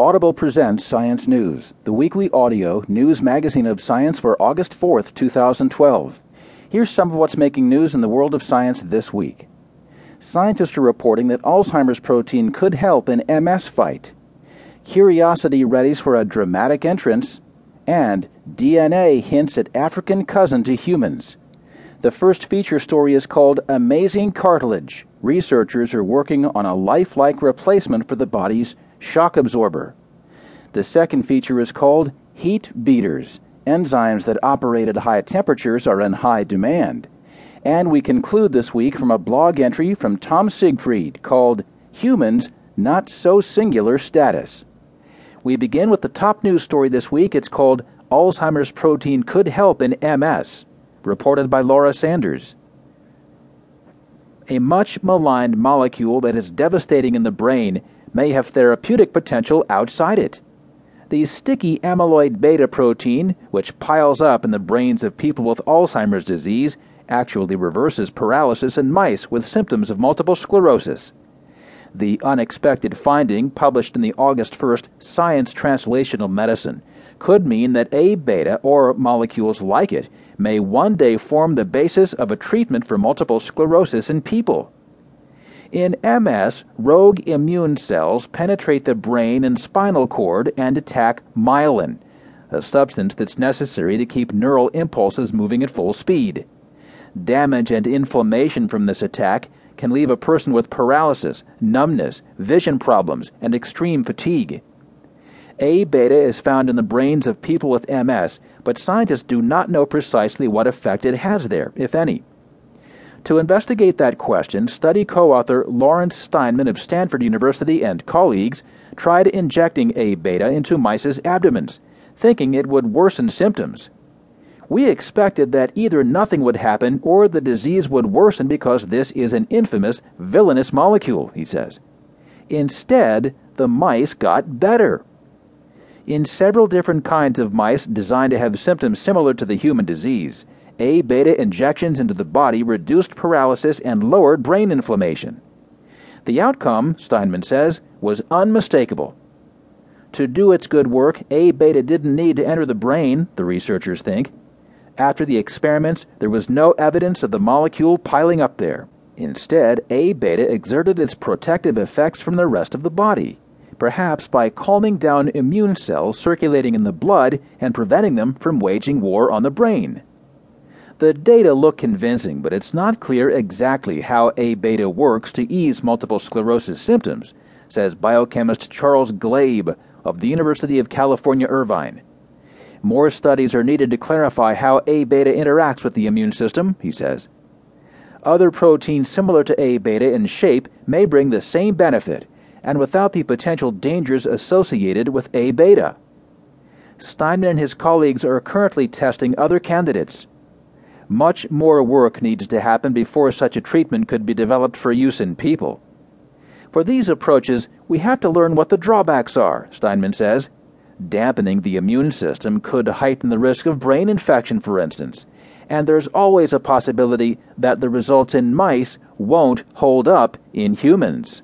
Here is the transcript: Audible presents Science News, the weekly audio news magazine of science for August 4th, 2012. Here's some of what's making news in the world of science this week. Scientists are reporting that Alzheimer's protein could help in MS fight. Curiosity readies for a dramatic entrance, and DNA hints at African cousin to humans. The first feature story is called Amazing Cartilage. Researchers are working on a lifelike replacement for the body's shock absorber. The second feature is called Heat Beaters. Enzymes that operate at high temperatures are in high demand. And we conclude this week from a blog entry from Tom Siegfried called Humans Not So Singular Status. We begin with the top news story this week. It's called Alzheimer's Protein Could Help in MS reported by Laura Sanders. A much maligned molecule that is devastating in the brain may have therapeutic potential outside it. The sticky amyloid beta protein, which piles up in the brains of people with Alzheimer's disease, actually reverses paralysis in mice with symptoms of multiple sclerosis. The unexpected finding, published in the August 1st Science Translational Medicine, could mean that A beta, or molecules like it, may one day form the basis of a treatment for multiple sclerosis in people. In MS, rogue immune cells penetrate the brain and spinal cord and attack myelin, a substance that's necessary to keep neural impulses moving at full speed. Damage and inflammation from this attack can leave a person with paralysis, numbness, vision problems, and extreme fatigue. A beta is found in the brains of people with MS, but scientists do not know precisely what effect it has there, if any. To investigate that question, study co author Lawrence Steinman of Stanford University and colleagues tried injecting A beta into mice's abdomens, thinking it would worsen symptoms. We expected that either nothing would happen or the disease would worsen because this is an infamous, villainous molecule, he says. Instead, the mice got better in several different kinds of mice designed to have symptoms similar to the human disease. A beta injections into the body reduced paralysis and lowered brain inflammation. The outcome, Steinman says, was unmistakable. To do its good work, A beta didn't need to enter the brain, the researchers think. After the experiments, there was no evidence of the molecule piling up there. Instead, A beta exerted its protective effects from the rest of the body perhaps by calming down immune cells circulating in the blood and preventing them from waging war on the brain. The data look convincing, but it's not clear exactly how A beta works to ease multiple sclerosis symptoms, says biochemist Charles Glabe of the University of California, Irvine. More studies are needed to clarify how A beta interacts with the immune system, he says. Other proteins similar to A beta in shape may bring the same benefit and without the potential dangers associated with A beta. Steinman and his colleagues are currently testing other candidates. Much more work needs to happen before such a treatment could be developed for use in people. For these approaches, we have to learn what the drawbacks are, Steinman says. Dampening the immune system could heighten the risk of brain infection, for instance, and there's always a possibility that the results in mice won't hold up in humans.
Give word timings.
Audible 0.00 0.32
presents 0.32 0.84
Science 0.84 1.26
News, 1.26 1.74
the 1.82 1.92
weekly 1.92 2.30
audio 2.30 2.84
news 2.86 3.20
magazine 3.20 3.66
of 3.66 3.80
science 3.80 4.20
for 4.20 4.40
August 4.40 4.80
4th, 4.80 5.12
2012. 5.12 6.20
Here's 6.68 6.88
some 6.88 7.10
of 7.10 7.16
what's 7.16 7.36
making 7.36 7.68
news 7.68 7.96
in 7.96 8.00
the 8.00 8.08
world 8.08 8.32
of 8.32 8.40
science 8.40 8.80
this 8.80 9.12
week. 9.12 9.48
Scientists 10.20 10.78
are 10.78 10.82
reporting 10.82 11.26
that 11.26 11.42
Alzheimer's 11.42 11.98
protein 11.98 12.52
could 12.52 12.74
help 12.74 13.08
in 13.08 13.24
MS 13.26 13.66
fight. 13.66 14.12
Curiosity 14.84 15.64
readies 15.64 16.00
for 16.00 16.14
a 16.14 16.24
dramatic 16.24 16.84
entrance, 16.84 17.40
and 17.84 18.28
DNA 18.48 19.20
hints 19.20 19.58
at 19.58 19.68
African 19.74 20.24
cousin 20.24 20.62
to 20.62 20.76
humans. 20.76 21.36
The 22.02 22.12
first 22.12 22.44
feature 22.44 22.78
story 22.78 23.14
is 23.14 23.26
called 23.26 23.58
Amazing 23.68 24.30
Cartilage. 24.30 25.08
Researchers 25.22 25.92
are 25.92 26.04
working 26.04 26.46
on 26.46 26.66
a 26.66 26.76
lifelike 26.76 27.42
replacement 27.42 28.06
for 28.06 28.14
the 28.14 28.26
body's 28.26 28.76
shock 28.98 29.36
absorber. 29.36 29.94
The 30.72 30.84
second 30.84 31.24
feature 31.24 31.60
is 31.60 31.72
called 31.72 32.12
Heat 32.34 32.72
Beaters. 32.84 33.40
Enzymes 33.66 34.24
that 34.24 34.42
operate 34.42 34.88
at 34.88 34.98
high 34.98 35.20
temperatures 35.20 35.86
are 35.86 36.00
in 36.00 36.14
high 36.14 36.44
demand. 36.44 37.08
And 37.64 37.90
we 37.90 38.00
conclude 38.00 38.52
this 38.52 38.72
week 38.72 38.98
from 38.98 39.10
a 39.10 39.18
blog 39.18 39.60
entry 39.60 39.94
from 39.94 40.16
Tom 40.16 40.48
Siegfried 40.48 41.22
called 41.22 41.64
Humans 41.92 42.50
Not 42.76 43.08
So 43.08 43.40
Singular 43.40 43.98
Status. 43.98 44.64
We 45.42 45.56
begin 45.56 45.90
with 45.90 46.02
the 46.02 46.08
top 46.08 46.44
news 46.44 46.62
story 46.62 46.88
this 46.88 47.12
week. 47.12 47.34
It's 47.34 47.48
called 47.48 47.84
Alzheimer's 48.10 48.70
Protein 48.70 49.22
Could 49.22 49.48
Help 49.48 49.82
in 49.82 49.96
MS 50.02 50.64
reported 51.04 51.50
by 51.50 51.60
Laura 51.60 51.92
Sanders. 51.92 52.54
A 54.48 54.58
much 54.58 55.02
maligned 55.02 55.56
molecule 55.56 56.20
that 56.22 56.36
is 56.36 56.50
devastating 56.50 57.14
in 57.14 57.22
the 57.22 57.30
brain 57.30 57.82
may 58.14 58.30
have 58.30 58.48
therapeutic 58.48 59.12
potential 59.12 59.64
outside 59.68 60.18
it. 60.18 60.40
The 61.10 61.24
sticky 61.24 61.78
amyloid 61.78 62.40
beta 62.40 62.68
protein, 62.68 63.34
which 63.50 63.78
piles 63.78 64.20
up 64.20 64.44
in 64.44 64.50
the 64.50 64.58
brains 64.58 65.02
of 65.02 65.16
people 65.16 65.44
with 65.44 65.60
Alzheimer's 65.66 66.24
disease, 66.24 66.76
actually 67.08 67.56
reverses 67.56 68.10
paralysis 68.10 68.76
in 68.76 68.92
mice 68.92 69.30
with 69.30 69.48
symptoms 69.48 69.90
of 69.90 69.98
multiple 69.98 70.34
sclerosis. 70.34 71.12
The 71.94 72.20
unexpected 72.22 72.98
finding, 72.98 73.48
published 73.50 73.96
in 73.96 74.02
the 74.02 74.14
August 74.18 74.58
1st 74.58 74.88
Science 74.98 75.54
Translational 75.54 76.30
Medicine, 76.30 76.82
could 77.18 77.46
mean 77.46 77.72
that 77.72 77.92
A 77.92 78.14
beta, 78.14 78.60
or 78.62 78.92
molecules 78.92 79.62
like 79.62 79.92
it, 79.92 80.10
may 80.36 80.60
one 80.60 80.96
day 80.96 81.16
form 81.16 81.54
the 81.54 81.64
basis 81.64 82.12
of 82.12 82.30
a 82.30 82.36
treatment 82.36 82.86
for 82.86 82.98
multiple 82.98 83.40
sclerosis 83.40 84.10
in 84.10 84.20
people. 84.20 84.70
In 85.70 85.96
MS, 86.02 86.64
rogue 86.78 87.20
immune 87.28 87.76
cells 87.76 88.26
penetrate 88.26 88.86
the 88.86 88.94
brain 88.94 89.44
and 89.44 89.58
spinal 89.58 90.06
cord 90.06 90.50
and 90.56 90.78
attack 90.78 91.22
myelin, 91.36 91.98
a 92.50 92.62
substance 92.62 93.14
that's 93.14 93.38
necessary 93.38 93.98
to 93.98 94.06
keep 94.06 94.32
neural 94.32 94.68
impulses 94.68 95.34
moving 95.34 95.62
at 95.62 95.70
full 95.70 95.92
speed. 95.92 96.46
Damage 97.22 97.70
and 97.70 97.86
inflammation 97.86 98.66
from 98.66 98.86
this 98.86 99.02
attack 99.02 99.50
can 99.76 99.90
leave 99.90 100.10
a 100.10 100.16
person 100.16 100.54
with 100.54 100.70
paralysis, 100.70 101.44
numbness, 101.60 102.22
vision 102.38 102.78
problems, 102.78 103.30
and 103.42 103.54
extreme 103.54 104.04
fatigue. 104.04 104.62
A 105.58 105.84
beta 105.84 106.18
is 106.18 106.40
found 106.40 106.70
in 106.70 106.76
the 106.76 106.82
brains 106.82 107.26
of 107.26 107.42
people 107.42 107.68
with 107.68 107.88
MS, 107.90 108.40
but 108.64 108.78
scientists 108.78 109.22
do 109.22 109.42
not 109.42 109.68
know 109.68 109.84
precisely 109.84 110.48
what 110.48 110.66
effect 110.66 111.04
it 111.04 111.16
has 111.16 111.48
there, 111.48 111.72
if 111.76 111.94
any. 111.94 112.22
To 113.24 113.38
investigate 113.38 113.98
that 113.98 114.18
question, 114.18 114.68
study 114.68 115.04
co 115.04 115.32
author 115.32 115.64
Lawrence 115.68 116.16
Steinman 116.16 116.68
of 116.68 116.80
Stanford 116.80 117.22
University 117.22 117.84
and 117.84 118.06
colleagues 118.06 118.62
tried 118.96 119.26
injecting 119.26 119.92
A 119.96 120.14
beta 120.14 120.48
into 120.48 120.78
mice's 120.78 121.20
abdomens, 121.24 121.80
thinking 122.16 122.54
it 122.54 122.66
would 122.66 122.92
worsen 122.92 123.28
symptoms. 123.28 123.90
We 124.68 124.86
expected 124.86 125.52
that 125.52 125.72
either 125.74 126.04
nothing 126.04 126.42
would 126.42 126.56
happen 126.56 127.00
or 127.02 127.26
the 127.26 127.40
disease 127.40 127.88
would 127.88 128.06
worsen 128.06 128.48
because 128.48 128.86
this 128.86 129.10
is 129.12 129.32
an 129.32 129.46
infamous, 129.50 130.02
villainous 130.18 130.72
molecule, 130.72 131.28
he 131.34 131.44
says. 131.44 131.80
Instead, 132.50 133.34
the 133.56 133.68
mice 133.68 134.14
got 134.14 134.60
better 134.60 135.04
in 136.06 136.24
several 136.24 136.66
different 136.66 137.04
kinds 137.04 137.38
of 137.38 137.52
mice 137.52 137.84
designed 137.84 138.30
to 138.30 138.38
have 138.38 138.58
symptoms 138.58 138.98
similar 138.98 139.34
to 139.34 139.44
the 139.44 139.56
human 139.56 139.84
disease. 139.84 140.46
A 140.80 141.02
beta 141.02 141.40
injections 141.40 141.98
into 141.98 142.14
the 142.14 142.24
body 142.24 142.62
reduced 142.62 143.16
paralysis 143.16 143.80
and 143.80 144.10
lowered 144.10 144.42
brain 144.42 144.70
inflammation. 144.70 145.40
The 146.24 146.40
outcome, 146.40 146.96
Steinman 146.98 147.42
says, 147.42 147.80
was 148.00 148.22
unmistakable. 148.30 149.16
To 150.12 150.26
do 150.26 150.52
its 150.52 150.66
good 150.66 150.86
work, 150.86 151.22
A 151.30 151.50
beta 151.50 151.82
didn't 151.82 152.14
need 152.14 152.36
to 152.36 152.46
enter 152.46 152.64
the 152.64 152.74
brain, 152.74 153.28
the 153.36 153.44
researchers 153.44 154.02
think. 154.02 154.30
After 154.96 155.24
the 155.24 155.36
experiments, 155.36 156.06
there 156.18 156.30
was 156.30 156.48
no 156.48 156.72
evidence 156.72 157.22
of 157.22 157.30
the 157.30 157.40
molecule 157.40 157.98
piling 157.98 158.40
up 158.40 158.58
there. 158.58 158.88
Instead, 159.16 159.84
A 159.90 160.12
beta 160.12 160.48
exerted 160.50 160.98
its 160.98 161.14
protective 161.14 161.76
effects 161.76 162.20
from 162.20 162.36
the 162.36 162.46
rest 162.46 162.74
of 162.74 162.82
the 162.82 162.90
body 162.90 163.38
perhaps 163.78 164.26
by 164.26 164.50
calming 164.50 164.98
down 164.98 165.28
immune 165.34 165.76
cells 165.76 166.18
circulating 166.18 166.74
in 166.74 166.84
the 166.84 166.92
blood 166.92 167.40
and 167.60 167.74
preventing 167.74 168.16
them 168.16 168.34
from 168.34 168.58
waging 168.58 169.00
war 169.00 169.30
on 169.30 169.42
the 169.42 169.50
brain. 169.50 170.02
The 170.98 171.14
data 171.14 171.54
look 171.54 171.78
convincing, 171.78 172.40
but 172.40 172.52
it's 172.52 172.74
not 172.74 172.98
clear 172.98 173.30
exactly 173.30 174.00
how 174.00 174.32
A 174.36 174.54
beta 174.54 174.90
works 174.90 175.32
to 175.34 175.52
ease 175.52 175.84
multiple 175.84 176.18
sclerosis 176.18 176.80
symptoms, 176.80 177.34
says 177.68 177.94
biochemist 177.94 178.68
Charles 178.68 179.12
Glabe 179.12 179.76
of 180.04 180.18
the 180.18 180.26
University 180.26 180.80
of 180.80 180.88
California, 180.88 181.46
Irvine. 181.48 182.02
More 182.82 183.10
studies 183.10 183.54
are 183.54 183.62
needed 183.62 183.90
to 183.90 183.96
clarify 183.96 184.54
how 184.54 184.80
A 184.88 185.04
beta 185.04 185.30
interacts 185.30 185.84
with 185.84 185.94
the 185.94 186.06
immune 186.06 186.32
system, 186.32 186.74
he 186.80 186.90
says. 186.90 187.28
Other 188.24 188.50
proteins 188.50 189.08
similar 189.08 189.44
to 189.44 189.60
A 189.60 189.78
beta 189.78 190.12
in 190.12 190.26
shape 190.26 190.66
may 190.84 191.04
bring 191.04 191.30
the 191.30 191.40
same 191.40 191.76
benefit 191.76 192.28
and 192.64 192.76
without 192.76 193.12
the 193.12 193.22
potential 193.22 193.70
dangers 193.70 194.26
associated 194.26 195.10
with 195.10 195.28
A 195.32 195.52
beta. 195.52 195.94
Steinman 196.98 197.50
and 197.50 197.58
his 197.60 197.74
colleagues 197.74 198.24
are 198.24 198.40
currently 198.40 198.88
testing 198.88 199.38
other 199.38 199.60
candidates. 199.60 200.26
Much 201.08 201.50
more 201.50 201.82
work 201.82 202.20
needs 202.20 202.46
to 202.46 202.60
happen 202.60 202.92
before 202.92 203.32
such 203.32 203.56
a 203.56 203.60
treatment 203.60 204.08
could 204.08 204.26
be 204.26 204.34
developed 204.34 204.76
for 204.76 204.92
use 204.92 205.20
in 205.20 205.34
people. 205.34 205.80
For 206.70 206.84
these 206.84 207.08
approaches, 207.08 207.68
we 207.88 207.98
have 207.98 208.20
to 208.20 208.28
learn 208.28 208.54
what 208.54 208.68
the 208.68 208.76
drawbacks 208.76 209.36
are, 209.36 209.68
Steinman 209.70 210.12
says. 210.12 210.50
Dampening 211.08 211.62
the 211.62 211.76
immune 211.76 212.10
system 212.12 212.60
could 212.60 212.88
heighten 212.88 213.30
the 213.30 213.38
risk 213.38 213.64
of 213.66 213.78
brain 213.78 214.08
infection, 214.08 214.60
for 214.60 214.78
instance, 214.78 215.24
and 215.70 215.86
there's 215.86 216.08
always 216.08 216.52
a 216.52 216.60
possibility 216.60 217.38
that 217.56 217.80
the 217.80 217.88
results 217.88 218.34
in 218.34 218.54
mice 218.54 218.98
won't 219.16 219.64
hold 219.74 220.08
up 220.08 220.36
in 220.52 220.74
humans. 220.74 221.42